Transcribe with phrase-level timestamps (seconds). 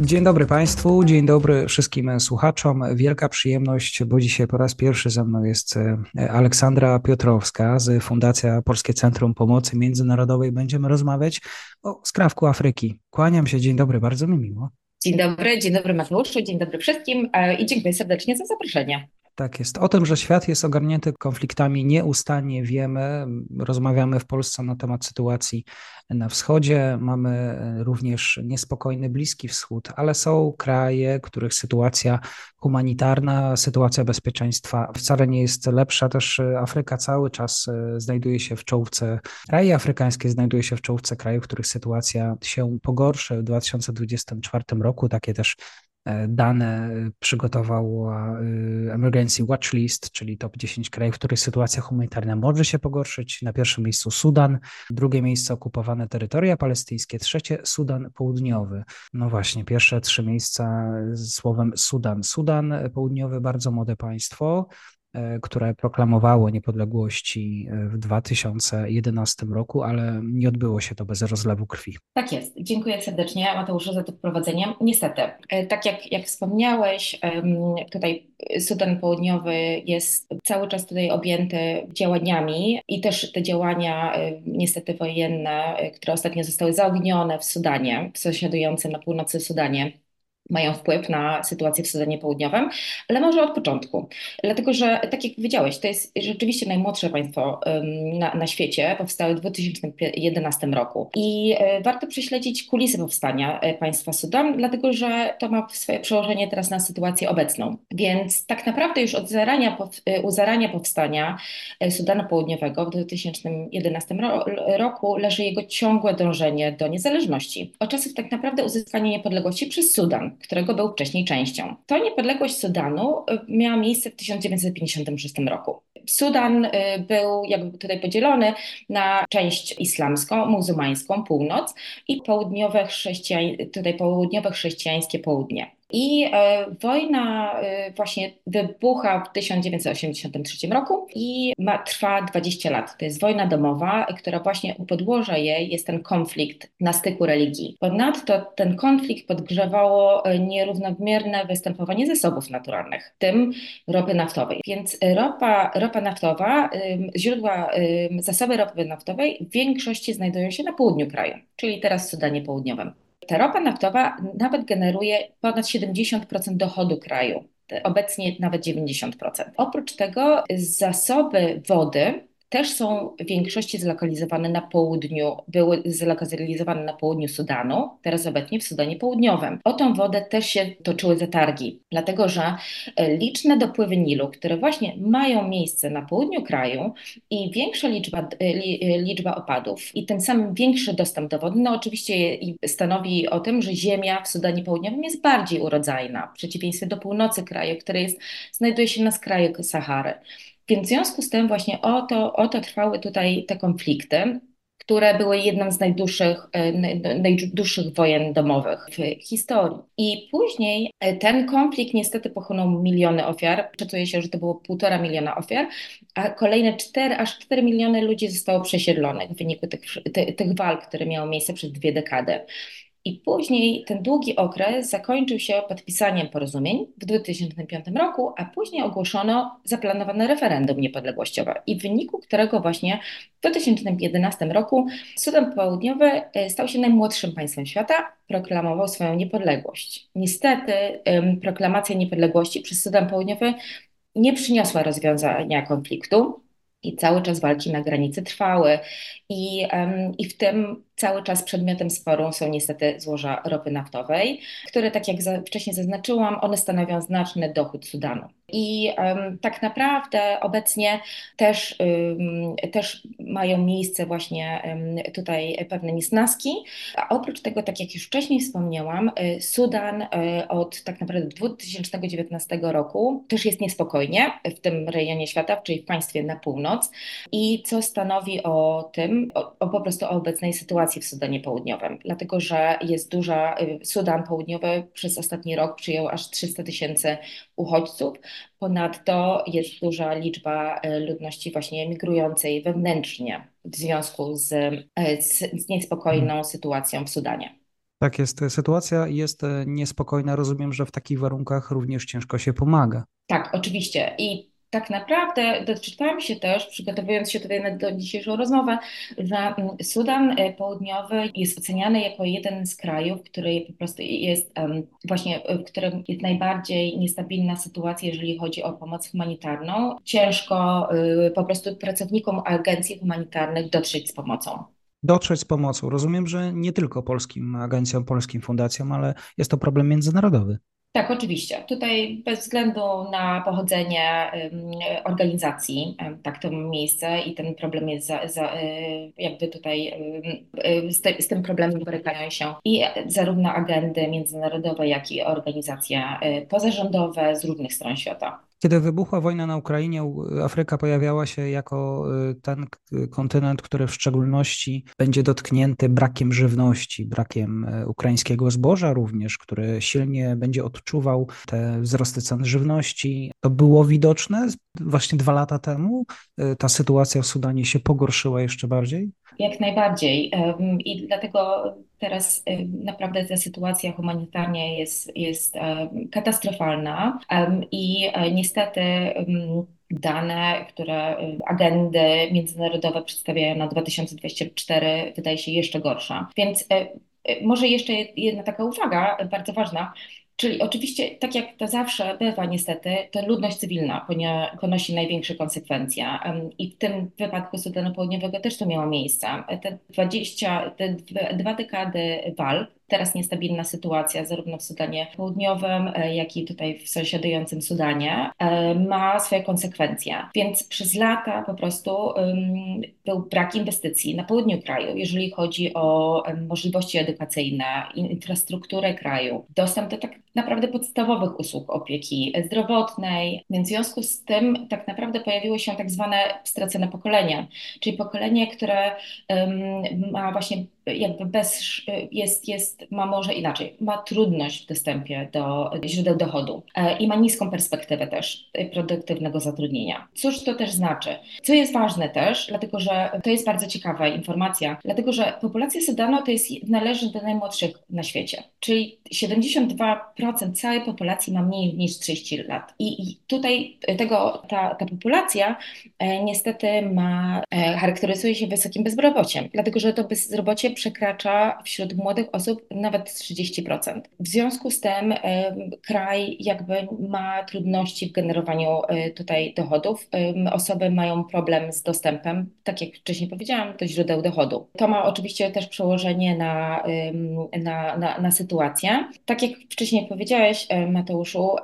[0.00, 2.96] Dzień dobry Państwu, dzień dobry wszystkim słuchaczom.
[2.96, 8.62] Wielka przyjemność, bo dzisiaj po raz pierwszy ze mną jest e, Aleksandra Piotrowska z Fundacja
[8.62, 10.52] Polskie Centrum Pomocy Międzynarodowej.
[10.52, 11.40] Będziemy rozmawiać
[11.82, 13.00] o skrawku Afryki.
[13.10, 14.68] Kłaniam się, dzień dobry, bardzo mi miło.
[15.04, 19.08] Dzień dobry, dzień dobry Mateuszu, dzień dobry wszystkim e, i dziękuję serdecznie za zaproszenie.
[19.38, 19.78] Tak jest.
[19.78, 23.26] O tym, że świat jest ogarnięty konfliktami, nieustannie wiemy.
[23.58, 25.64] Rozmawiamy w Polsce na temat sytuacji
[26.10, 26.98] na wschodzie.
[27.00, 32.18] Mamy e, również niespokojny Bliski Wschód, ale są kraje, których sytuacja
[32.56, 36.08] humanitarna, sytuacja bezpieczeństwa wcale nie jest lepsza.
[36.08, 40.80] Też e, Afryka cały czas e, znajduje się w czołówce, kraje afrykańskie znajduje się w
[40.80, 43.38] czołówce krajów, których sytuacja się pogorszy.
[43.38, 45.56] W 2024 roku takie też
[46.28, 52.64] dane przygotowała e, Emergency Watch List, czyli top 10 krajów, w których sytuacja humanitarna może
[52.64, 53.42] się pogorszyć.
[53.42, 54.58] Na pierwszym miejscu Sudan,
[54.90, 58.84] drugie miejsce okupowane terytoria palestyńskie, trzecie Sudan Południowy.
[59.12, 62.22] No właśnie, pierwsze trzy miejsca z słowem Sudan.
[62.24, 64.97] Sudan Południowy, bardzo młode państwo, E,
[65.42, 71.96] które proklamowało niepodległości e, w 2011 roku, ale nie odbyło się to bez rozlewu krwi.
[72.14, 72.54] Tak jest.
[72.60, 74.74] Dziękuję serdecznie Mateuszu za to wprowadzenie.
[74.80, 77.20] Niestety, e, tak jak, jak wspomniałeś,
[77.92, 78.26] tutaj
[78.60, 79.54] Sudan Południowy
[79.86, 84.14] jest cały czas tutaj objęty działaniami i też te działania
[84.46, 89.92] niestety wojenne, które ostatnio zostały zaognione w Sudanie, w sąsiadującym na północy Sudanie,
[90.50, 92.70] mają wpływ na sytuację w Sudanie Południowym,
[93.08, 94.08] ale może od początku.
[94.44, 97.60] Dlatego, że tak jak powiedziałeś, to jest rzeczywiście najmłodsze państwo
[98.18, 101.10] na, na świecie, powstało w 2011 roku.
[101.16, 106.48] I e, warto prześledzić kulisy powstania e, państwa Sudan, dlatego że to ma swoje przełożenie
[106.48, 107.76] teraz na sytuację obecną.
[107.90, 109.76] Więc tak naprawdę już od zarania,
[110.06, 111.38] e, u zarania powstania
[111.90, 114.14] Sudanu Południowego w 2011
[114.78, 117.72] roku leży jego ciągłe dążenie do niezależności.
[117.80, 121.76] Od czasów tak naprawdę uzyskania niepodległości przez Sudan którego był wcześniej częścią.
[121.86, 125.82] To niepodległość Sudanu y, miała miejsce w 1956 roku.
[126.06, 126.70] Sudan y,
[127.08, 128.52] był jakby tutaj podzielony
[128.88, 131.74] na część islamską, muzułmańską, północ
[132.08, 135.77] i południowe, chrześcijań, tutaj południowe chrześcijańskie południe.
[135.92, 142.98] I e, wojna e, właśnie wybucha w 1983 roku i ma, trwa 20 lat.
[142.98, 147.76] To jest wojna domowa, która właśnie u podłoża jej jest ten konflikt na styku religii.
[147.80, 153.52] Ponadto ten konflikt podgrzewało e, nierównomierne występowanie zasobów naturalnych, w tym
[153.88, 154.60] ropy naftowej.
[154.66, 156.70] Więc ropa, ropa naftowa,
[157.16, 157.70] źródła,
[158.18, 163.07] zasoby ropy naftowej w większości znajdują się na południu kraju, czyli teraz w Sudanie Południowym.
[163.28, 167.44] Ta ropa naftowa nawet generuje ponad 70% dochodu kraju,
[167.84, 169.10] obecnie nawet 90%.
[169.56, 177.28] Oprócz tego zasoby wody też są w większości zlokalizowane na południu, były zlokalizowane na południu
[177.28, 179.58] Sudanu, teraz obecnie w Sudanie Południowym.
[179.64, 182.54] O tą wodę też się toczyły zatargi, dlatego że
[182.96, 186.94] e, liczne dopływy Nilu, które właśnie mają miejsce na południu kraju
[187.30, 191.74] i większa liczba, e, e, liczba opadów i tym samym większy dostęp do wody, no
[191.74, 196.96] oczywiście stanowi o tym, że ziemia w Sudanie Południowym jest bardziej urodzajna, w przeciwieństwie do
[196.96, 198.18] północy kraju, który jest,
[198.52, 200.14] znajduje się na skraju Sahary.
[200.68, 204.40] Więc w związku z tym właśnie o to, o to trwały tutaj te konflikty,
[204.78, 206.72] które były jedną z najdłuższych, e,
[207.18, 209.78] najdłuższych wojen domowych w historii.
[209.96, 213.70] I później e, ten konflikt niestety pochłonął miliony ofiar.
[213.80, 215.68] Szacuje się, że to było półtora miliona ofiar,
[216.14, 219.80] a kolejne 4, aż 4 miliony ludzi zostało przesiedlonych w wyniku tych,
[220.12, 222.40] tych, tych walk, które miały miejsce przez dwie dekady.
[223.08, 229.60] I później ten długi okres zakończył się podpisaniem porozumień w 2005 roku, a później ogłoszono
[229.64, 233.00] zaplanowane referendum niepodległościowe, i w wyniku którego właśnie
[233.36, 237.94] w 2011 roku Sudan Południowy e, stał się najmłodszym państwem świata,
[238.26, 240.08] proklamował swoją niepodległość.
[240.14, 240.72] Niestety
[241.42, 243.54] proklamacja niepodległości przez Sudan Południowy
[244.14, 246.40] nie przyniosła rozwiązania konfliktu
[246.82, 248.78] i cały czas walki na granicy trwały.
[249.28, 254.90] I, um, I w tym cały czas przedmiotem sporu są niestety złoża ropy naftowej, które,
[254.90, 255.16] tak jak
[255.46, 258.28] wcześniej zaznaczyłam, one stanowią znaczny dochód Sudanu.
[258.52, 261.00] I um, tak naprawdę obecnie
[261.36, 266.50] też, um, też mają miejsce właśnie um, tutaj pewne niesnaski.
[266.96, 270.08] A oprócz tego, tak jak już wcześniej wspomniałam, y, Sudan y,
[270.48, 276.22] od tak naprawdę 2019 roku też jest niespokojnie w tym rejonie świata, czyli w państwie
[276.22, 276.90] na północ.
[277.32, 281.98] I co stanowi o tym, o, o, po prostu o obecnej sytuacji w Sudanie Południowym,
[282.04, 283.54] dlatego że jest duża,
[283.84, 287.16] Sudan Południowy przez ostatni rok przyjął aż 300 tysięcy
[287.56, 288.16] uchodźców,
[288.58, 294.48] ponadto jest duża liczba ludności właśnie migrującej wewnętrznie w związku z,
[295.20, 296.44] z, z niespokojną hmm.
[296.44, 297.58] sytuacją w Sudanie.
[297.98, 298.40] Tak jest.
[298.48, 300.36] Sytuacja jest niespokojna.
[300.36, 303.04] Rozumiem, że w takich warunkach również ciężko się pomaga.
[303.26, 304.14] Tak, oczywiście.
[304.18, 308.78] I tak naprawdę doczytałam się też, przygotowując się tutaj na dzisiejszą rozmowę,
[309.18, 314.52] że mm, Sudan e, Południowy jest oceniany jako jeden z krajów, który po prostu jest
[315.08, 319.96] właśnie, w którym jest najbardziej niestabilna sytuacja, jeżeli chodzi o pomoc humanitarną.
[320.04, 320.88] Ciężko
[321.26, 324.64] y, po prostu pracownikom agencji humanitarnych dotrzeć z pomocą
[325.02, 325.90] dotrzeć z pomocą.
[325.90, 330.58] Rozumiem, że nie tylko polskim agencjom, polskim fundacjom, ale jest to problem międzynarodowy.
[330.98, 331.64] Tak, oczywiście.
[331.68, 332.80] Tutaj bez względu
[333.10, 334.30] na pochodzenie
[335.04, 339.94] organizacji, tak to miejsce i ten problem jest za, za, y, jakby tutaj
[340.90, 346.46] z, te, z tym problemem borykają się i zarówno agendy międzynarodowe, jak i organizacje y,
[346.46, 348.47] pozarządowe z różnych stron świata.
[348.62, 350.02] Kiedy wybuchła wojna na Ukrainie,
[350.44, 352.66] Afryka pojawiała się jako y, ten
[353.10, 360.36] kontynent, który w szczególności będzie dotknięty brakiem żywności, brakiem y, ukraińskiego zboża również, który silnie
[360.36, 363.32] będzie odczuwał te wzrosty cen żywności.
[363.40, 364.48] To było widoczne
[364.80, 366.04] właśnie dwa lata temu.
[366.40, 369.10] Y, ta sytuacja w Sudanie się pogorszyła jeszcze bardziej?
[369.38, 370.32] Jak najbardziej.
[370.84, 371.64] I dlatego
[371.98, 372.44] teraz
[372.84, 375.54] naprawdę ta sytuacja humanitarna jest, jest
[376.12, 377.18] katastrofalna
[377.72, 378.80] i e, niestety
[379.90, 381.16] dane, które
[381.46, 386.28] agendy międzynarodowe przedstawiają na 2024 wydaje się jeszcze gorsza.
[386.36, 386.88] Więc e,
[387.24, 389.92] e, może jeszcze jedna taka uwaga bardzo ważna.
[390.40, 394.06] Czyli oczywiście, tak jak to zawsze bywa niestety, to ludność cywilna
[394.60, 396.06] ponosi największe konsekwencje
[396.58, 399.26] i w tym wypadku Sudanu Południowego też to miało miejsce.
[399.62, 400.96] Te 20, te
[401.36, 406.88] dwa dekady walk teraz niestabilna sytuacja zarówno w Sudanie Południowym, e, jak i tutaj w
[406.88, 410.16] sąsiadującym Sudanie e, ma swoje konsekwencje.
[410.34, 412.08] Więc przez lata po prostu
[413.04, 417.64] był brak inwestycji na południu kraju, jeżeli chodzi o możliwości edukacyjne,
[417.94, 423.44] infrastrukturę kraju, dostęp do tak naprawdę podstawowych usług opieki zdrowotnej.
[423.50, 427.46] Więc w związku z tym tak naprawdę pojawiło się tak zwane stracone pokolenie,
[427.80, 428.92] czyli pokolenie, które
[430.12, 430.64] ma właśnie
[430.96, 431.62] jakby bez,
[432.12, 437.16] jest, jest, ma może inaczej, ma trudność w dostępie do źródeł dochodu e, i ma
[437.16, 440.08] niską perspektywę też produktywnego zatrudnienia.
[440.14, 441.16] Cóż to też znaczy?
[441.42, 446.22] Co jest ważne też, dlatego że to jest bardzo ciekawa informacja, dlatego że populacja Sudanu
[446.22, 452.36] to jest, należy do najmłodszych na świecie, czyli 72% całej populacji ma mniej niż 30
[452.36, 452.74] lat.
[452.78, 455.56] I, i tutaj tego, ta, ta populacja
[455.98, 462.26] e, niestety ma, e, charakteryzuje się wysokim bezrobociem, dlatego że to bezrobocie przekracza wśród młodych
[462.32, 464.00] osób nawet 30%.
[464.20, 465.14] W związku z tym
[465.86, 466.74] kraj jakby
[467.08, 470.08] ma trudności w generowaniu y, tutaj dochodów.
[470.52, 474.68] Osoby mają problem z dostępem, tak jak wcześniej powiedziałam, do źródeł dochodu.
[474.76, 476.82] To ma oczywiście też przełożenie na,
[477.62, 479.04] na, na, na sytuację.
[479.24, 481.56] Tak jak wcześniej powiedziałeś, Mateuszu,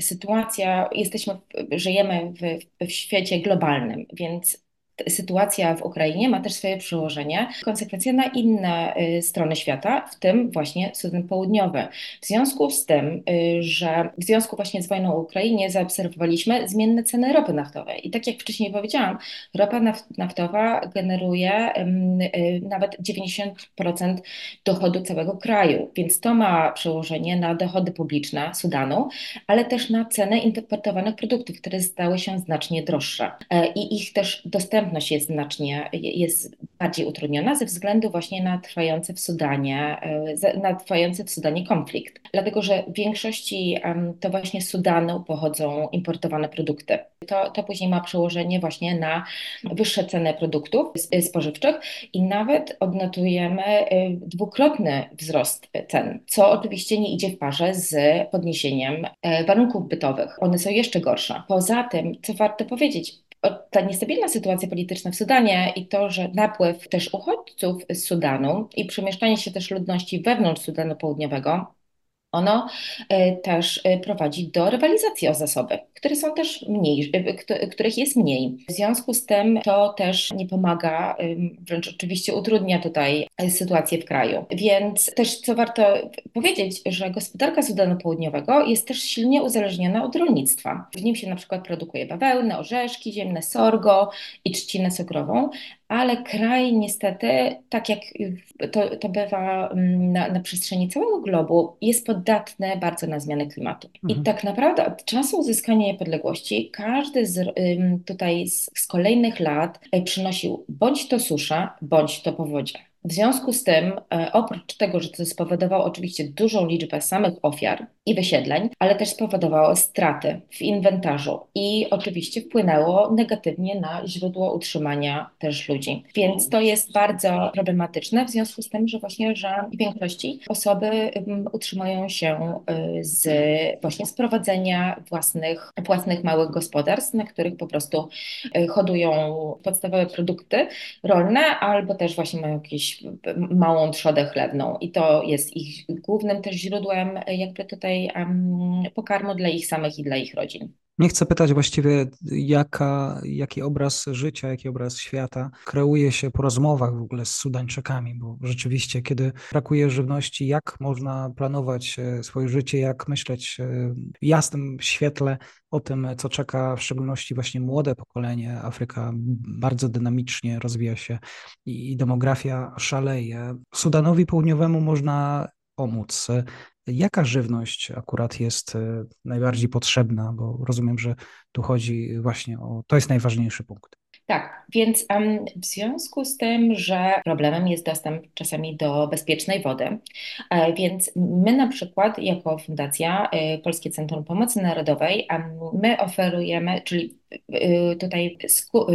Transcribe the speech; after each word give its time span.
sytuacja, 0.00 0.88
jesteśmy, 0.92 1.36
żyjemy 1.72 2.32
w, 2.32 2.86
w 2.86 2.92
świecie 2.92 3.40
globalnym, 3.40 4.06
więc 4.12 4.62
sytuacja 5.08 5.74
w 5.74 5.82
Ukrainie 5.82 6.28
ma 6.28 6.40
też 6.40 6.52
swoje 6.52 6.76
przełożenie, 6.76 7.48
konsekwencje 7.64 8.12
na 8.12 8.24
inne 8.24 8.94
y, 8.96 9.22
strony 9.22 9.56
świata, 9.56 10.06
w 10.12 10.18
tym 10.18 10.50
właśnie 10.50 10.90
Sudan 10.94 11.22
Południowy. 11.22 11.88
W 12.20 12.26
związku 12.26 12.70
z 12.70 12.86
tym, 12.86 13.22
y, 13.30 13.62
że 13.62 14.10
w 14.18 14.24
związku 14.24 14.56
właśnie 14.56 14.82
z 14.82 14.88
wojną 14.88 15.12
w 15.12 15.18
Ukrainie 15.18 15.70
zaobserwowaliśmy 15.70 16.68
zmienne 16.68 17.04
ceny 17.04 17.32
ropy 17.32 17.52
naftowej. 17.52 18.06
I 18.08 18.10
tak 18.10 18.26
jak 18.26 18.36
wcześniej 18.36 18.72
powiedziałam, 18.72 19.18
ropa 19.54 19.80
naftowa 20.18 20.80
generuje 20.94 21.72
y, 21.76 22.60
nawet 22.68 22.96
90% 23.00 24.16
dochodu 24.64 25.00
całego 25.00 25.36
kraju, 25.36 25.90
więc 25.96 26.20
to 26.20 26.34
ma 26.34 26.72
przełożenie 26.72 27.36
na 27.36 27.54
dochody 27.54 27.92
publiczne 27.92 28.54
Sudanu, 28.54 29.08
ale 29.46 29.64
też 29.64 29.90
na 29.90 30.04
cenę 30.04 30.38
importowanych 30.38 31.16
produktów, 31.16 31.60
które 31.60 31.80
stały 31.80 32.18
się 32.18 32.38
znacznie 32.38 32.82
droższe 32.82 33.30
e, 33.50 33.66
i 33.66 33.96
ich 33.96 34.12
też 34.12 34.42
dostępność 34.44 34.91
dostępność 34.92 35.12
jest 35.12 35.26
znacznie, 35.26 35.88
jest 35.92 36.56
bardziej 36.78 37.06
utrudniona 37.06 37.54
ze 37.54 37.64
względu 37.64 38.10
właśnie 38.10 38.42
na 38.42 38.58
trwający 38.58 39.14
w 39.14 39.20
Sudanie, 39.20 39.96
e, 40.42 40.58
na 40.58 40.74
trwający 40.74 41.24
w 41.24 41.30
Sudanie 41.30 41.66
konflikt. 41.66 42.20
Dlatego, 42.32 42.62
że 42.62 42.82
w 42.88 42.92
większości 42.92 43.76
to 44.20 44.30
właśnie 44.30 44.62
z 44.62 44.68
Sudanu 44.68 45.24
pochodzą 45.24 45.88
importowane 45.92 46.48
produkty. 46.48 46.98
To, 47.26 47.50
to 47.50 47.62
później 47.62 47.90
ma 47.90 48.00
przełożenie 48.00 48.60
właśnie 48.60 48.98
na 48.98 49.24
wyższe 49.64 50.04
ceny 50.04 50.34
produktów 50.34 50.88
spożywczych 51.20 51.80
i 52.12 52.22
nawet 52.22 52.76
odnotujemy 52.80 53.62
e, 53.62 54.10
dwukrotny 54.10 55.04
wzrost 55.12 55.68
cen, 55.88 56.20
co 56.26 56.50
oczywiście 56.50 57.00
nie 57.00 57.14
idzie 57.14 57.28
w 57.28 57.38
parze 57.38 57.74
z 57.74 57.94
podniesieniem 58.30 59.06
e, 59.22 59.44
warunków 59.44 59.88
bytowych. 59.88 60.42
One 60.42 60.58
są 60.58 60.70
jeszcze 60.70 61.00
gorsze. 61.00 61.42
Poza 61.48 61.84
tym, 61.84 62.12
co 62.22 62.34
warto 62.34 62.64
powiedzieć, 62.64 63.22
ta 63.70 63.80
niestabilna 63.80 64.28
sytuacja 64.28 64.68
polityczna 64.68 65.10
w 65.10 65.16
Sudanie 65.16 65.72
i 65.76 65.86
to, 65.86 66.10
że 66.10 66.28
napływ 66.34 66.88
też 66.88 67.14
uchodźców 67.14 67.82
z 67.90 68.04
Sudanu 68.04 68.68
i 68.76 68.84
przemieszczanie 68.84 69.36
się 69.36 69.50
też 69.50 69.70
ludności 69.70 70.22
wewnątrz 70.22 70.62
Sudanu 70.62 70.96
Południowego 70.96 71.74
ono 72.32 72.66
e, 73.08 73.36
też 73.36 73.80
e, 73.84 73.98
prowadzi 73.98 74.48
do 74.48 74.70
rywalizacji 74.70 75.28
o 75.28 75.34
zasoby, 75.34 75.78
które 75.94 76.16
są 76.16 76.34
też 76.34 76.64
mniej, 76.68 77.10
e, 77.48 77.66
których 77.68 77.98
jest 77.98 78.16
mniej. 78.16 78.56
W 78.68 78.72
związku 78.72 79.14
z 79.14 79.26
tym 79.26 79.60
to 79.64 79.92
też 79.92 80.32
nie 80.32 80.46
pomaga, 80.46 81.16
wręcz 81.60 81.88
oczywiście 81.88 82.34
utrudnia 82.34 82.78
tutaj 82.78 83.26
sytuację 83.48 83.98
w 83.98 84.04
kraju. 84.04 84.44
Więc 84.50 85.14
też 85.14 85.40
co 85.40 85.54
warto 85.54 85.82
powiedzieć, 86.32 86.80
że 86.86 87.10
gospodarka 87.10 87.62
Sudanu 87.62 87.96
Południowego 87.96 88.66
jest 88.66 88.88
też 88.88 88.98
silnie 88.98 89.42
uzależniona 89.42 90.04
od 90.04 90.16
rolnictwa. 90.16 90.86
W 90.96 91.02
nim 91.02 91.16
się 91.16 91.30
na 91.30 91.36
przykład 91.36 91.64
produkuje 91.66 92.06
bawełnę, 92.06 92.58
orzeszki 92.58 93.12
ziemne, 93.12 93.42
sorgo 93.42 94.10
i 94.44 94.50
trzcinę 94.50 94.90
cukrową, 94.90 95.50
ale 95.92 96.22
kraj 96.22 96.72
niestety, 96.72 97.56
tak 97.68 97.88
jak 97.88 97.98
to, 98.72 98.96
to 98.96 99.08
bywa 99.08 99.68
mm, 99.68 100.12
na, 100.12 100.28
na 100.28 100.40
przestrzeni 100.40 100.88
całego 100.88 101.20
globu, 101.20 101.76
jest 101.80 102.06
podatny 102.06 102.76
bardzo 102.76 103.06
na 103.06 103.20
zmiany 103.20 103.46
klimatu. 103.46 103.88
Mhm. 104.04 104.20
I 104.20 104.24
tak 104.24 104.44
naprawdę 104.44 104.86
od 104.86 105.04
czasu 105.04 105.38
uzyskania 105.38 105.86
niepodległości 105.86 106.70
każdy 106.72 107.26
z, 107.26 107.54
tutaj 108.06 108.48
z, 108.48 108.70
z 108.74 108.86
kolejnych 108.86 109.40
lat 109.40 109.80
e, 109.92 110.02
przynosił 110.02 110.64
bądź 110.68 111.08
to 111.08 111.20
susza, 111.20 111.76
bądź 111.82 112.22
to 112.22 112.32
powodzie. 112.32 112.91
W 113.04 113.12
związku 113.12 113.52
z 113.52 113.64
tym, 113.64 113.92
e, 114.14 114.32
oprócz 114.32 114.76
tego, 114.76 115.00
że 115.00 115.08
to 115.08 115.26
spowodowało 115.26 115.84
oczywiście 115.84 116.24
dużą 116.28 116.66
liczbę 116.66 117.00
samych 117.00 117.34
ofiar 117.42 117.86
i 118.06 118.14
wysiedleń, 118.14 118.68
ale 118.78 118.94
też 118.94 119.08
spowodowało 119.08 119.76
straty 119.76 120.40
w 120.50 120.62
inwentarzu 120.62 121.40
i 121.54 121.86
oczywiście 121.90 122.40
wpłynęło 122.40 123.14
negatywnie 123.14 123.80
na 123.80 124.06
źródło 124.06 124.54
utrzymania 124.54 125.30
też 125.38 125.68
ludzi. 125.68 126.02
Więc 126.14 126.48
to 126.48 126.60
jest 126.60 126.92
bardzo 126.92 127.50
problematyczne 127.54 128.24
w 128.24 128.30
związku 128.30 128.62
z 128.62 128.68
tym, 128.68 128.88
że 128.88 128.98
właśnie, 128.98 129.36
że 129.36 129.64
w 129.72 129.76
większości 129.76 130.40
osoby 130.48 131.10
utrzymują 131.52 132.08
się 132.08 132.60
y, 132.98 133.04
z 133.04 133.28
właśnie 133.80 134.06
z 134.06 134.12
prowadzenia 134.12 135.02
własnych, 135.10 135.72
własnych 135.86 136.24
małych 136.24 136.50
gospodarstw, 136.50 137.14
na 137.14 137.24
których 137.24 137.56
po 137.56 137.66
prostu 137.66 138.08
y, 138.56 138.66
hodują 138.66 139.34
podstawowe 139.62 140.06
produkty 140.06 140.66
rolne 141.02 141.40
albo 141.40 141.94
też 141.94 142.14
właśnie 142.14 142.40
mają 142.40 142.54
jakieś 142.54 142.91
małą 143.36 143.90
trzodę 143.90 144.26
chlebną 144.26 144.78
i 144.78 144.90
to 144.92 145.22
jest 145.22 145.56
ich 145.56 145.86
głównym 145.88 146.42
też 146.42 146.54
źródłem 146.56 147.20
jakby 147.26 147.64
tutaj 147.64 148.10
um, 148.16 148.82
pokarmu 148.94 149.34
dla 149.34 149.48
ich 149.48 149.66
samych 149.66 149.98
i 149.98 150.02
dla 150.02 150.16
ich 150.16 150.34
rodzin. 150.34 150.72
Nie 150.98 151.08
chcę 151.08 151.26
pytać 151.26 151.52
właściwie, 151.52 152.06
jaka, 152.32 153.20
jaki 153.24 153.62
obraz 153.62 154.04
życia, 154.10 154.48
jaki 154.48 154.68
obraz 154.68 154.98
świata 154.98 155.50
kreuje 155.64 156.12
się 156.12 156.30
po 156.30 156.42
rozmowach 156.42 156.94
w 156.98 157.02
ogóle 157.02 157.24
z 157.24 157.34
Sudańczykami, 157.34 158.14
bo 158.14 158.38
rzeczywiście, 158.40 159.02
kiedy 159.02 159.32
brakuje 159.52 159.90
żywności, 159.90 160.46
jak 160.46 160.76
można 160.80 161.30
planować 161.36 161.98
e, 161.98 162.22
swoje 162.22 162.48
życie, 162.48 162.78
jak 162.78 163.08
myśleć 163.08 163.60
e, 163.60 163.94
w 163.94 164.24
jasnym 164.24 164.76
świetle 164.80 165.38
o 165.70 165.80
tym, 165.80 166.08
co 166.18 166.28
czeka 166.28 166.76
w 166.76 166.82
szczególności 166.82 167.34
właśnie 167.34 167.60
młode 167.60 167.94
pokolenie. 167.94 168.62
Afryka 168.62 169.12
bardzo 169.60 169.88
dynamicznie 169.88 170.58
rozwija 170.58 170.96
się 170.96 171.18
i 171.66 171.96
demografia 171.96 172.72
szaleje. 172.78 173.54
Sudanowi 173.74 174.26
Południowemu 174.26 174.80
można 174.80 175.48
pomóc. 175.74 176.28
Jaka 176.86 177.24
żywność 177.24 177.90
akurat 177.90 178.40
jest 178.40 178.76
e, 178.76 179.04
najbardziej 179.24 179.68
potrzebna? 179.68 180.32
Bo 180.32 180.58
rozumiem, 180.66 180.98
że 180.98 181.14
tu 181.52 181.62
chodzi 181.62 182.18
właśnie 182.20 182.58
o 182.58 182.82
to 182.86 182.96
jest 182.96 183.08
najważniejszy 183.08 183.64
punkt. 183.64 183.96
Tak, 184.26 184.66
więc 184.68 185.06
um, 185.10 185.44
w 185.56 185.66
związku 185.66 186.24
z 186.24 186.36
tym, 186.36 186.74
że 186.74 187.20
problemem 187.24 187.68
jest 187.68 187.86
dostęp 187.86 188.24
czasami 188.34 188.76
do 188.76 189.08
bezpiecznej 189.08 189.62
wody, 189.62 189.98
e, 190.50 190.72
więc 190.72 191.10
my 191.16 191.56
na 191.56 191.68
przykład 191.68 192.18
jako 192.18 192.58
Fundacja 192.58 193.30
e, 193.30 193.58
Polskie 193.58 193.90
Centrum 193.90 194.24
Pomocy 194.24 194.62
Narodowej, 194.62 195.28
my 195.72 195.98
oferujemy, 195.98 196.82
czyli 196.84 197.21
tutaj 198.00 198.38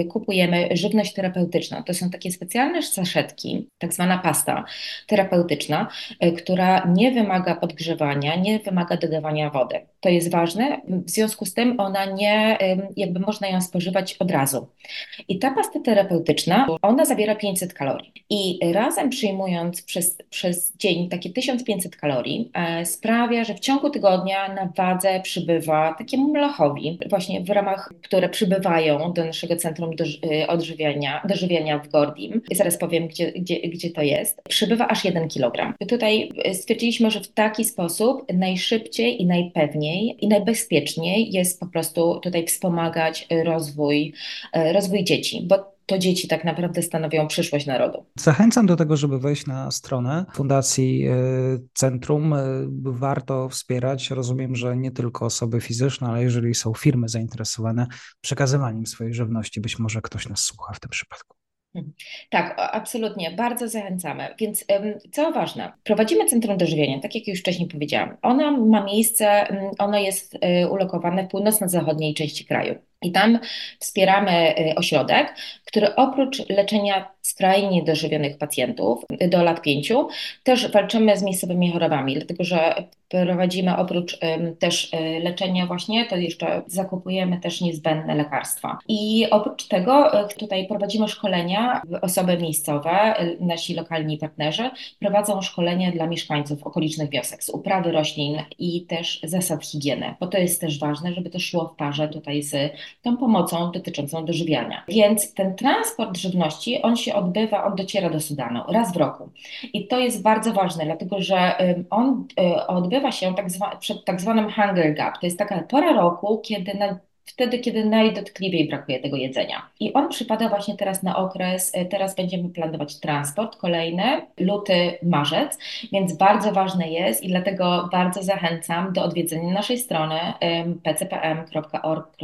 kupujemy 0.10 0.70
żywność 0.72 1.14
terapeutyczną. 1.14 1.84
To 1.84 1.94
są 1.94 2.10
takie 2.10 2.32
specjalne 2.32 2.82
saszetki, 2.82 3.68
tak 3.78 3.94
zwana 3.94 4.18
pasta 4.18 4.66
terapeutyczna, 5.08 5.88
y, 6.26 6.32
która 6.32 6.92
nie 6.96 7.12
wymaga 7.12 7.56
podgrzewania, 7.56 8.36
nie 8.36 8.60
wymaga 8.60 8.98
dodawania 8.98 9.50
wody. 9.50 9.80
To 10.00 10.10
jest 10.10 10.32
ważne, 10.32 10.82
w 10.88 11.10
związku 11.10 11.46
z 11.46 11.54
tym 11.54 11.80
ona 11.80 12.06
nie, 12.06 12.58
jakby 12.98 13.20
można 13.20 13.48
ją 13.48 13.62
spożywać 13.62 14.14
od 14.14 14.32
razu. 14.32 14.68
I 15.28 15.40
ta 15.40 15.52
pasta 15.52 15.80
terapeutyczna, 15.80 16.68
ona 16.82 17.06
zawiera 17.06 17.36
500 17.36 17.74
kalorii. 17.74 18.14
I 18.30 18.60
razem 18.74 19.10
przyjmując 19.10 19.82
przez, 19.82 20.18
przez 20.30 20.78
dzień 20.78 21.10
takie 21.10 21.30
1500 21.30 21.96
kalorii, 21.96 22.52
e, 22.54 22.86
sprawia, 22.86 23.44
że 23.44 23.54
w 23.54 23.60
ciągu 23.60 23.90
tygodnia 23.90 24.54
na 24.54 24.72
wadze 24.78 25.20
przybywa 25.24 25.96
takiemu 25.98 26.34
mlachowi, 26.34 27.00
właśnie 27.10 27.42
w 27.42 27.50
ramach, 27.50 27.94
które 28.04 28.27
które 28.28 28.48
przybywają 28.48 29.14
do 29.14 29.26
naszego 29.26 29.56
centrum 29.56 29.92
y, 29.92 30.48
odżywiania, 30.48 31.22
dożywiania 31.28 31.80
w 31.80 31.90
Gordim. 31.90 32.42
Zaraz 32.52 32.78
powiem, 32.78 33.08
gdzie, 33.08 33.32
gdzie, 33.32 33.60
gdzie 33.60 33.90
to 33.90 34.02
jest. 34.02 34.42
Przybywa 34.50 34.88
aż 34.88 35.06
1 35.06 35.28
kg. 35.30 35.74
Tutaj 35.88 36.30
y, 36.48 36.54
stwierdziliśmy, 36.54 37.12
że 37.12 37.20
w 37.20 37.28
taki 37.28 37.66
sposób 37.66 38.34
najszybciej 38.34 39.22
i 39.22 39.26
najpewniej 39.26 40.18
i 40.22 40.28
najbezpieczniej 40.28 41.32
jest 41.32 41.60
po 41.60 41.66
prostu 41.66 42.20
tutaj 42.20 42.46
wspomagać 42.46 43.28
rozwój, 43.46 44.14
y, 44.58 44.74
rozwój 44.74 45.04
dzieci, 45.04 45.42
bo 45.44 45.77
to 45.88 45.98
dzieci 45.98 46.28
tak 46.28 46.44
naprawdę 46.44 46.82
stanowią 46.82 47.28
przyszłość 47.28 47.66
narodu. 47.66 48.06
Zachęcam 48.20 48.66
do 48.66 48.76
tego, 48.76 48.98
żeby 48.98 49.20
wejść 49.20 49.46
na 49.46 49.72
stronę 49.72 50.26
Fundacji 50.34 51.08
e, 51.08 51.14
Centrum. 51.74 52.34
E, 52.34 52.40
warto 52.84 53.50
wspierać. 53.50 54.10
Rozumiem, 54.10 54.56
że 54.56 54.78
nie 54.78 54.92
tylko 54.92 55.26
osoby 55.26 55.62
fizyczne, 55.62 56.08
ale 56.08 56.24
jeżeli 56.24 56.56
są 56.56 56.74
firmy 56.74 57.10
zainteresowane 57.10 57.88
przekazywaniem 58.22 58.86
swojej 58.86 59.14
żywności, 59.14 59.62
być 59.62 59.80
może 59.80 60.02
ktoś 60.02 60.30
nas 60.30 60.40
słucha 60.40 60.74
w 60.74 60.80
tym 60.80 60.90
przypadku. 60.90 61.38
Mhm. 61.76 61.94
Tak, 62.30 62.56
absolutnie, 62.58 63.32
bardzo 63.32 63.68
zachęcamy. 63.68 64.36
Więc 64.40 64.66
co 65.12 65.32
ważne, 65.32 65.74
prowadzimy 65.84 66.26
Centrum 66.26 66.58
Dożywienia, 66.58 67.00
tak 67.00 67.16
jak 67.16 67.28
już 67.28 67.40
wcześniej 67.40 67.70
powiedziałam. 67.70 68.18
Ono 68.22 68.66
ma 68.66 68.84
miejsce, 68.84 69.48
ono 69.80 70.00
jest 70.00 70.38
e, 70.42 70.68
ulokowane 70.68 71.24
w 71.24 71.28
północno-zachodniej 71.28 72.14
części 72.14 72.46
kraju. 72.46 72.76
I 73.02 73.12
tam 73.12 73.40
wspieramy 73.80 74.54
ośrodek, 74.76 75.36
który 75.78 75.96
oprócz 75.96 76.50
leczenia 76.50 77.12
skrajnie 77.22 77.84
dożywionych 77.84 78.38
pacjentów 78.38 79.06
do 79.30 79.44
lat 79.44 79.62
pięciu, 79.62 80.08
też 80.44 80.72
walczymy 80.72 81.18
z 81.18 81.24
miejscowymi 81.24 81.72
chorobami, 81.72 82.14
dlatego 82.14 82.44
że 82.44 82.76
prowadzimy 83.10 83.78
oprócz 83.78 84.20
też 84.60 84.94
y, 84.94 85.20
leczenia 85.24 85.66
właśnie, 85.66 86.06
to 86.06 86.16
jeszcze 86.16 86.62
zakupujemy 86.68 87.40
też 87.40 87.62
niezbędne 87.62 88.16
lekarstwa. 88.16 88.78
I 88.88 89.28
oprócz 89.32 89.68
tego 89.68 90.22
y, 90.22 90.36
tutaj 90.40 90.68
prowadzimy 90.68 91.08
szkolenia, 91.08 91.82
osoby 92.02 92.38
miejscowe, 92.38 93.16
nasi 93.40 93.74
lokalni 93.74 94.18
partnerzy 94.18 94.70
prowadzą 95.00 95.42
szkolenia 95.42 95.92
dla 95.92 96.08
mieszkańców 96.08 96.64
okolicznych 96.64 97.10
wiosek 97.10 97.44
z 97.44 97.50
uprawy 97.50 97.92
roślin 97.92 98.38
i 98.60 98.86
też 98.86 99.20
zasad 99.24 99.66
higieny, 99.66 100.16
bo 100.20 100.28
to 100.28 100.38
jest 100.38 100.62
też 100.62 100.80
ważne, 100.80 101.14
żeby 101.14 101.30
to 101.30 101.40
szło 101.40 101.72
w 101.74 101.78
parze 101.78 102.08
tutaj 102.08 102.44
z 102.44 102.56
tą 103.02 103.18
pomocą 103.18 103.72
dotyczącą 103.72 104.26
dożywiania. 104.26 104.84
Więc 104.88 105.34
ten 105.34 105.56
transport 105.68 106.18
żywności, 106.18 106.82
on 106.82 106.96
się 106.96 107.16
odbywa, 107.16 107.64
on 107.64 107.76
dociera 107.76 108.10
do 108.10 108.22
Sudanu 108.22 108.64
raz 108.70 108.94
w 108.94 108.98
roku. 108.98 109.30
I 109.74 109.88
to 109.88 110.00
jest 110.00 110.22
bardzo 110.22 110.54
ważne, 110.54 110.86
dlatego 110.86 111.22
że 111.22 111.56
on 111.90 112.28
y, 112.40 112.68
odbywa 112.68 113.12
się 113.12 113.36
tak 113.36 113.52
zwa, 113.52 113.76
przed 113.76 114.06
tak 114.06 114.22
zwanym 114.22 114.52
hunger 114.52 114.96
gap. 114.96 115.18
To 115.18 115.26
jest 115.28 115.38
taka 115.38 115.64
pora 115.64 115.94
roku, 115.94 116.42
kiedy 116.44 116.74
na 116.74 117.00
wtedy, 117.28 117.60
kiedy 117.60 117.86
najdotkliwiej 117.86 118.68
brakuje 118.68 119.00
tego 119.00 119.18
jedzenia. 119.18 119.70
I 119.80 119.94
on 119.94 120.10
przypada 120.10 120.50
właśnie 120.50 120.78
teraz 120.78 121.04
na 121.04 121.18
okres, 121.18 121.72
e, 121.74 121.86
teraz 121.86 122.16
będziemy 122.16 122.50
planować 122.50 123.00
transport 123.00 123.56
kolejny, 123.56 124.04
luty, 124.40 124.98
marzec, 125.04 125.58
więc 125.92 126.18
bardzo 126.18 126.52
ważne 126.52 126.90
jest 126.90 127.24
i 127.24 127.28
dlatego 127.28 127.90
bardzo 127.92 128.24
zachęcam 128.24 128.94
do 128.94 129.04
odwiedzenia 129.04 129.54
naszej 129.54 129.78
strony 129.78 130.20
pcpm.org.pl 130.84 132.18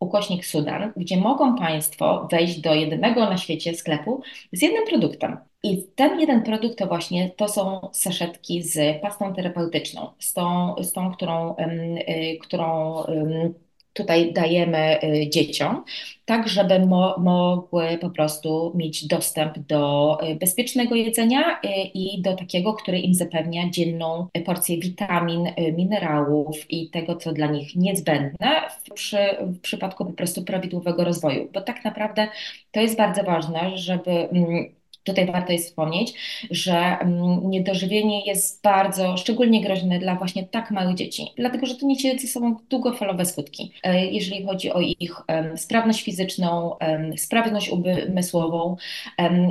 ukośnik 0.00 0.46
Sudan, 0.46 0.92
gdzie 0.96 1.16
mogą 1.16 1.56
Państwo 1.56 2.28
wejść 2.30 2.60
do 2.60 2.74
jedynego 2.74 3.20
na 3.20 3.36
świecie 3.36 3.74
sklepu 3.74 4.22
z 4.52 4.62
jednym 4.62 4.86
produktem. 4.86 5.36
I 5.62 5.86
ten 5.94 6.20
jeden 6.20 6.42
produkt 6.42 6.78
to 6.78 6.86
właśnie 6.86 7.30
to 7.30 7.48
są 7.48 7.88
saszetki 7.92 8.62
z 8.62 9.02
pastą 9.02 9.34
terapeutyczną, 9.34 10.10
z 10.18 10.32
tą, 10.32 10.74
z 10.82 10.92
tą 10.92 11.12
którą, 11.12 11.56
y, 11.56 12.38
którą 12.42 12.94
tutaj 13.94 14.32
dajemy 14.32 14.98
y, 15.02 15.30
dzieciom, 15.30 15.84
tak 16.24 16.48
żeby 16.48 16.86
mo 16.86 17.18
mogły 17.18 17.98
po 18.00 18.10
prostu 18.10 18.72
mieć 18.74 19.06
dostęp 19.06 19.58
do 19.58 20.18
y, 20.30 20.34
bezpiecznego 20.34 20.94
jedzenia 20.94 21.60
y, 21.64 21.68
i 21.94 22.22
do 22.22 22.36
takiego, 22.36 22.74
które 22.74 22.98
im 22.98 23.14
zapewnia 23.14 23.70
dzienną 23.70 24.26
porcję 24.44 24.78
witamin, 24.78 25.48
minerałów 25.76 26.70
i 26.70 26.90
tego, 26.90 27.16
co 27.16 27.32
dla 27.32 27.46
nich 27.46 27.76
niezbędne 27.76 28.50
przy, 28.94 29.18
w 29.40 29.60
przypadku 29.60 30.04
po 30.04 30.12
prostu 30.12 30.44
prawidłowego 30.44 31.04
rozwoju, 31.04 31.48
bo 31.52 31.60
tak 31.60 31.84
naprawdę 31.84 32.28
to 32.70 32.80
jest 32.80 32.96
bardzo 32.96 33.22
ważne, 33.22 33.78
żeby 33.78 34.10
mm, 34.10 34.74
Tutaj 35.04 35.26
warto 35.26 35.52
jest 35.52 35.68
wspomnieć, 35.68 36.14
że 36.50 36.74
mm, 36.74 37.50
niedożywienie 37.50 38.26
jest 38.26 38.62
bardzo, 38.62 39.16
szczególnie 39.16 39.60
groźne 39.62 39.98
dla 39.98 40.14
właśnie 40.14 40.44
tak 40.44 40.70
małych 40.70 40.96
dzieci, 40.96 41.26
dlatego 41.36 41.66
że 41.66 41.74
to 41.74 41.86
niesie 41.86 42.18
ze 42.18 42.28
sobą 42.28 42.56
długofalowe 42.70 43.26
skutki, 43.26 43.72
e, 43.82 44.06
jeżeli 44.06 44.46
chodzi 44.46 44.72
o 44.72 44.80
ich 44.80 45.22
sprawność 45.56 46.04
fizyczną, 46.04 46.76
sprawność 47.16 47.70
umysłową 48.08 48.76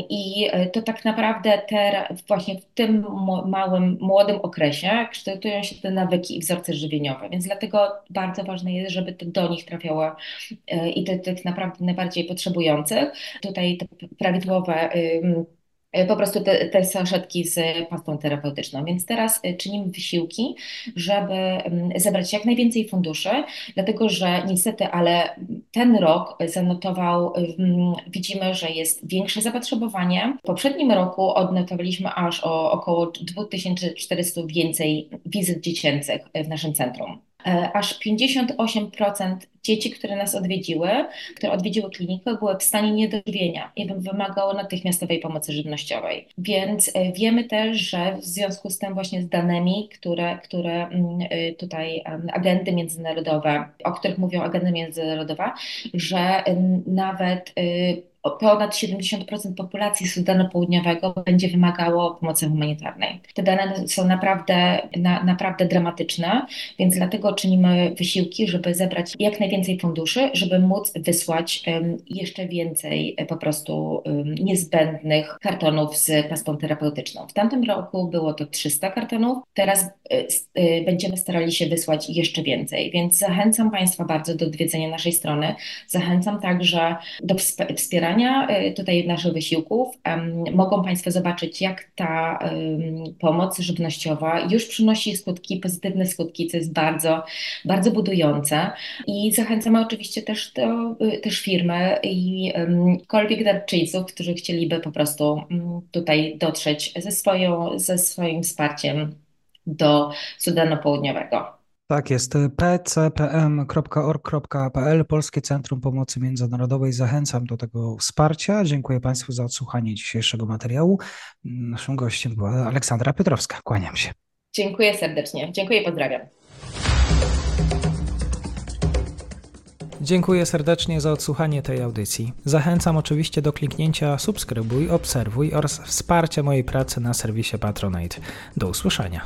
i 0.10 0.50
e, 0.52 0.66
to 0.66 0.82
tak 0.82 1.06
naprawdę 1.06 1.62
te, 1.68 2.08
właśnie 2.28 2.60
w 2.60 2.66
tym 2.66 3.06
małym, 3.46 3.98
młodym 4.02 4.42
okresie 4.42 5.08
kształtują 5.12 5.64
się 5.64 5.76
te 5.76 5.92
nawyki 5.92 6.38
i 6.38 6.40
wzorce 6.40 6.74
żywieniowe, 6.74 7.30
więc 7.30 7.46
dlatego 7.46 7.92
bardzo 8.10 8.44
ważne 8.44 8.74
jest, 8.74 8.92
żeby 8.92 9.14
to 9.14 9.26
do 9.26 9.50
nich 9.50 9.66
trafiało 9.66 10.12
e, 10.68 10.90
i 10.90 11.04
tych, 11.04 11.22
tych 11.22 11.46
naprawdę 11.46 11.86
najbardziej 11.86 12.24
potrzebujących. 12.26 13.12
Tutaj 13.42 13.78
te 13.78 13.86
prawidłowe 14.20 14.90
po 16.08 16.16
prostu 16.16 16.44
te, 16.44 16.66
te 16.70 16.86
saszetki 16.86 17.46
z 17.46 17.60
pastą 17.90 18.18
terapeutyczną. 18.18 18.86
Więc 18.86 19.06
teraz 19.06 19.40
e, 19.44 19.54
czynimy 19.54 19.92
wysiłki, 19.92 20.56
żeby 20.96 21.34
mm, 21.34 21.90
zebrać 21.96 22.34
jak 22.34 22.46
najwięcej 22.46 22.90
funduszy, 22.90 23.30
dlatego 23.74 24.10
że 24.10 24.44
niestety, 24.48 24.88
ale 24.88 25.36
ten 25.72 25.96
rok 25.96 26.38
zanotował, 26.46 27.34
mm, 27.36 27.94
widzimy, 28.08 28.54
że 28.54 28.70
jest 28.70 29.10
większe 29.10 29.42
zapotrzebowanie. 29.42 30.38
W 30.44 30.48
poprzednim 30.48 30.92
roku 30.92 31.34
odnotowaliśmy 31.34 32.10
aż 32.16 32.44
o 32.44 32.72
około 32.72 33.12
2400 33.12 34.42
więcej 34.46 35.10
wizyt 35.26 35.62
dziecięcych 35.62 36.22
w 36.46 36.48
naszym 36.48 36.74
centrum. 36.74 37.20
E, 37.48 37.72
aż 37.74 38.00
58% 38.00 39.36
dzieci, 39.64 39.92
które 39.92 40.16
nas 40.16 40.36
odwiedziły, 40.36 40.90
które 41.36 41.52
odwiedziły 41.52 41.90
klinikę, 41.92 42.38
były 42.38 42.58
w 42.58 42.64
stanie 42.64 42.92
niedożywienia 42.92 43.72
i 43.76 43.88
wymagało 43.98 44.54
natychmiastowej 44.54 45.20
pomocy 45.20 45.54
żywnościowej. 45.54 46.28
Więc 46.38 46.92
e, 46.94 47.12
wiemy 47.12 47.44
też, 47.44 47.78
że 47.78 48.18
w 48.18 48.26
związku 48.26 48.70
z 48.70 48.78
tym 48.78 48.94
właśnie 48.94 49.22
z 49.22 49.30
danymi, 49.30 49.90
które, 49.94 50.40
które 50.44 50.88
mm, 50.88 51.20
e, 51.30 51.52
tutaj 51.52 52.04
agendy 52.34 52.72
międzynarodowe, 52.72 53.66
o 53.84 53.92
których 53.92 54.18
mówią 54.18 54.42
agendy 54.42 54.72
międzynarodowe, 54.72 55.52
że 55.94 56.44
nawet 56.86 57.54
ponad 58.32 58.76
70% 58.76 59.54
populacji 59.58 60.08
Sudanu 60.08 60.50
Południowego 60.50 61.14
będzie 61.26 61.48
wymagało 61.48 62.16
pomocy 62.16 62.50
humanitarnej. 62.50 63.20
Te 63.34 63.44
dane 63.44 63.88
są 63.88 64.08
naprawdę, 64.08 64.88
na, 64.98 65.24
naprawdę 65.24 65.66
dramatyczne, 65.66 66.46
więc 66.80 66.96
dlatego 66.96 67.34
czynimy 67.34 67.96
wysiłki, 67.98 68.48
żeby 68.48 68.76
zebrać 68.76 69.14
jak 69.20 69.40
najwięcej 69.40 69.80
funduszy, 69.80 70.30
żeby 70.34 70.60
móc 70.60 70.94
wysłać 70.96 71.64
um, 71.68 71.98
jeszcze 72.10 72.48
więcej 72.48 73.16
e, 73.18 73.26
po 73.26 73.38
prostu 73.38 74.02
um, 74.06 74.36
niezbędnych 74.36 75.38
kartonów 75.42 75.98
z 75.98 76.28
pastą 76.28 76.58
terapeutyczną. 76.58 77.28
W 77.28 77.34
tamtym 77.34 77.64
roku 77.64 78.08
było 78.08 78.34
to 78.34 78.46
300 78.46 78.92
kartonów, 78.92 79.38
teraz 79.54 79.90
y, 80.58 80.84
będziemy 80.86 81.18
starali 81.18 81.52
się 81.52 81.66
wysłać 81.66 82.10
jeszcze 82.10 82.44
więcej, 82.44 82.92
więc 82.92 83.18
zachęcam 83.18 83.72
Państwa 83.72 84.06
bardzo 84.06 84.36
do 84.36 84.46
odwiedzenia 84.46 84.90
naszej 84.90 85.12
strony. 85.12 85.56
Zachęcam 85.88 86.42
także 86.42 86.96
do 87.24 87.36
wspierania 87.76 88.13
y, 88.22 88.74
tutaj 88.74 89.08
naszych 89.08 89.34
wysiłków. 89.34 89.96
Mogą 90.54 90.84
Państwo 90.84 91.12
zobaczyć, 91.12 91.62
jak 91.62 91.92
ta 91.96 92.40
pomoc 93.20 93.60
żywnościowa 93.60 94.40
już 94.50 94.66
przynosi 94.66 95.18
skutki, 95.18 95.58
pozytywne 95.58 96.06
skutki, 96.06 96.48
co 96.48 96.58
jest 96.58 96.74
bardzo, 96.74 97.24
bardzo 97.66 97.92
budujące. 97.92 98.72
I 99.08 99.32
zachęcamy 99.32 99.82
oczywiście 99.82 100.22
też, 100.22 100.52
do, 100.52 100.96
y, 101.06 101.20
też 101.20 101.42
firmy 101.42 102.00
i 102.04 102.54
kolwiek 103.08 103.44
darczyńców, 103.44 104.06
którzy 104.06 104.34
chcieliby 104.34 104.80
po 104.80 104.92
prostu 104.92 105.42
tutaj 105.92 106.38
dotrzeć 106.38 106.94
ze, 106.98 107.12
swoją, 107.12 107.80
ze 107.80 107.98
swoim 107.98 108.44
wsparciem 108.44 109.16
do 109.68 110.12
Sudanu 110.38 110.78
Południowego. 110.78 111.63
Tak 111.94 112.10
jest. 112.10 112.34
pcpm.org.pl 112.58 113.86
Polskie 115.06 115.42
Centrum 115.42 115.82
Pomocy 115.82 116.20
Międzynarodowej. 116.20 116.94
Zachęcam 116.94 117.46
do 117.46 117.58
tego 117.58 117.98
wsparcia. 117.98 118.64
Dziękuję 118.64 119.00
Państwu 119.00 119.32
za 119.32 119.44
odsłuchanie 119.44 119.96
dzisiejszego 119.96 120.46
materiału. 120.46 121.00
Naszym 121.44 121.96
gościem 121.96 122.36
była 122.36 122.52
Aleksandra 122.52 123.14
Piotrowska. 123.14 123.60
Kłaniam 123.64 123.96
się. 123.96 124.12
Dziękuję 124.54 124.98
serdecznie. 124.98 125.52
Dziękuję 125.52 125.82
i 125.82 125.86
pozdrawiam. 125.86 126.22
Dziękuję 130.02 130.46
serdecznie 130.46 131.02
za 131.02 131.12
odsłuchanie 131.12 131.62
tej 131.62 131.82
audycji. 131.82 132.34
Zachęcam 132.46 132.98
oczywiście 132.98 133.42
do 133.42 133.54
kliknięcia 133.54 134.18
subskrybuj, 134.18 134.90
obserwuj 134.90 135.54
oraz 135.54 135.80
wsparcia 135.80 136.44
mojej 136.44 136.64
pracy 136.64 137.02
na 137.02 137.14
serwisie 137.14 137.58
Patronite. 137.58 138.18
Do 138.58 138.68
usłyszenia. 138.68 139.26